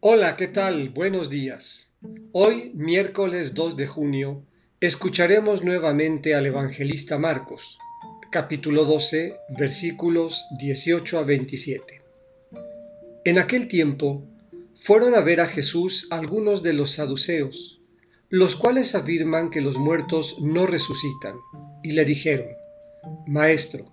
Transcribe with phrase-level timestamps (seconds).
[0.00, 0.90] Hola, ¿qué tal?
[0.90, 1.92] Buenos días.
[2.30, 4.44] Hoy, miércoles 2 de junio,
[4.78, 7.80] escucharemos nuevamente al evangelista Marcos,
[8.30, 12.00] capítulo 12, versículos 18 a 27.
[13.24, 14.22] En aquel tiempo,
[14.76, 17.80] fueron a ver a Jesús algunos de los saduceos,
[18.28, 21.34] los cuales afirman que los muertos no resucitan,
[21.82, 22.46] y le dijeron,
[23.26, 23.92] Maestro,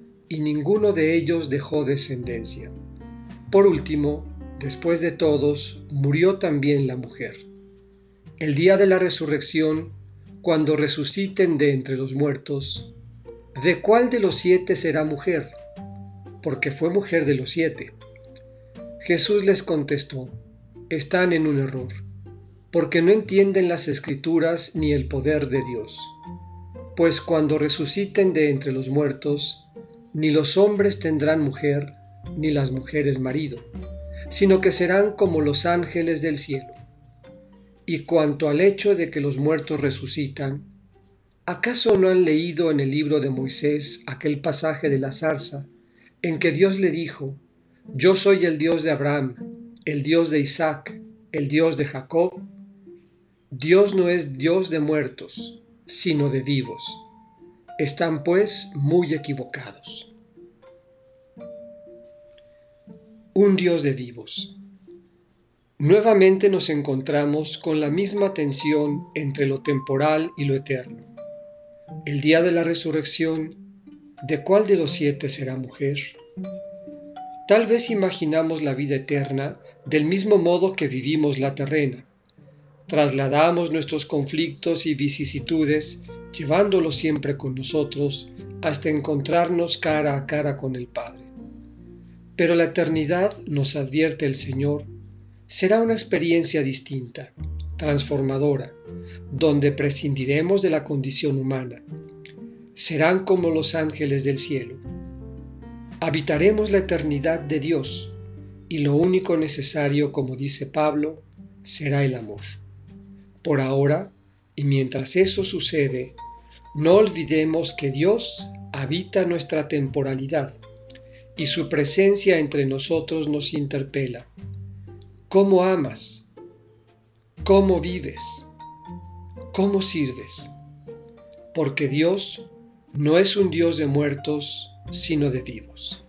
[0.31, 2.71] y ninguno de ellos dejó descendencia.
[3.51, 4.25] Por último,
[4.61, 7.35] después de todos, murió también la mujer.
[8.39, 9.91] El día de la resurrección,
[10.41, 12.93] cuando resuciten de entre los muertos,
[13.61, 15.49] ¿de cuál de los siete será mujer?
[16.41, 17.91] Porque fue mujer de los siete.
[19.01, 20.29] Jesús les contestó,
[20.89, 21.91] están en un error,
[22.71, 25.99] porque no entienden las escrituras ni el poder de Dios.
[26.95, 29.67] Pues cuando resuciten de entre los muertos,
[30.13, 31.93] ni los hombres tendrán mujer,
[32.37, 33.57] ni las mujeres marido,
[34.29, 36.73] sino que serán como los ángeles del cielo.
[37.85, 40.63] Y cuanto al hecho de que los muertos resucitan,
[41.45, 45.67] ¿acaso no han leído en el libro de Moisés aquel pasaje de la zarza
[46.21, 47.37] en que Dios le dijo,
[47.95, 49.35] Yo soy el Dios de Abraham,
[49.85, 51.01] el Dios de Isaac,
[51.31, 52.41] el Dios de Jacob?
[53.49, 56.83] Dios no es Dios de muertos, sino de vivos.
[57.81, 60.13] Están pues muy equivocados.
[63.33, 64.55] un Dios de vivos.
[65.79, 71.07] Nuevamente nos encontramos con la misma tensión entre lo temporal y lo eterno.
[72.05, 73.55] El día de la resurrección,
[74.27, 75.97] ¿de cuál de los siete será mujer?
[77.47, 82.05] Tal vez imaginamos la vida eterna del mismo modo que vivimos la terrena.
[82.85, 88.31] Trasladamos nuestros conflictos y vicisitudes, llevándolos siempre con nosotros,
[88.61, 91.23] hasta encontrarnos cara a cara con el Padre.
[92.35, 94.85] Pero la eternidad, nos advierte el Señor,
[95.47, 97.33] será una experiencia distinta,
[97.77, 98.73] transformadora,
[99.31, 101.83] donde prescindiremos de la condición humana.
[102.73, 104.77] Serán como los ángeles del cielo.
[105.99, 108.13] Habitaremos la eternidad de Dios
[108.69, 111.21] y lo único necesario, como dice Pablo,
[111.63, 112.41] será el amor.
[113.43, 114.13] Por ahora,
[114.61, 116.13] y mientras eso sucede,
[116.75, 120.55] no olvidemos que Dios habita nuestra temporalidad
[121.35, 124.27] y su presencia entre nosotros nos interpela.
[125.29, 126.31] ¿Cómo amas?
[127.43, 128.21] ¿Cómo vives?
[129.51, 130.51] ¿Cómo sirves?
[131.55, 132.47] Porque Dios
[132.93, 136.03] no es un Dios de muertos, sino de vivos.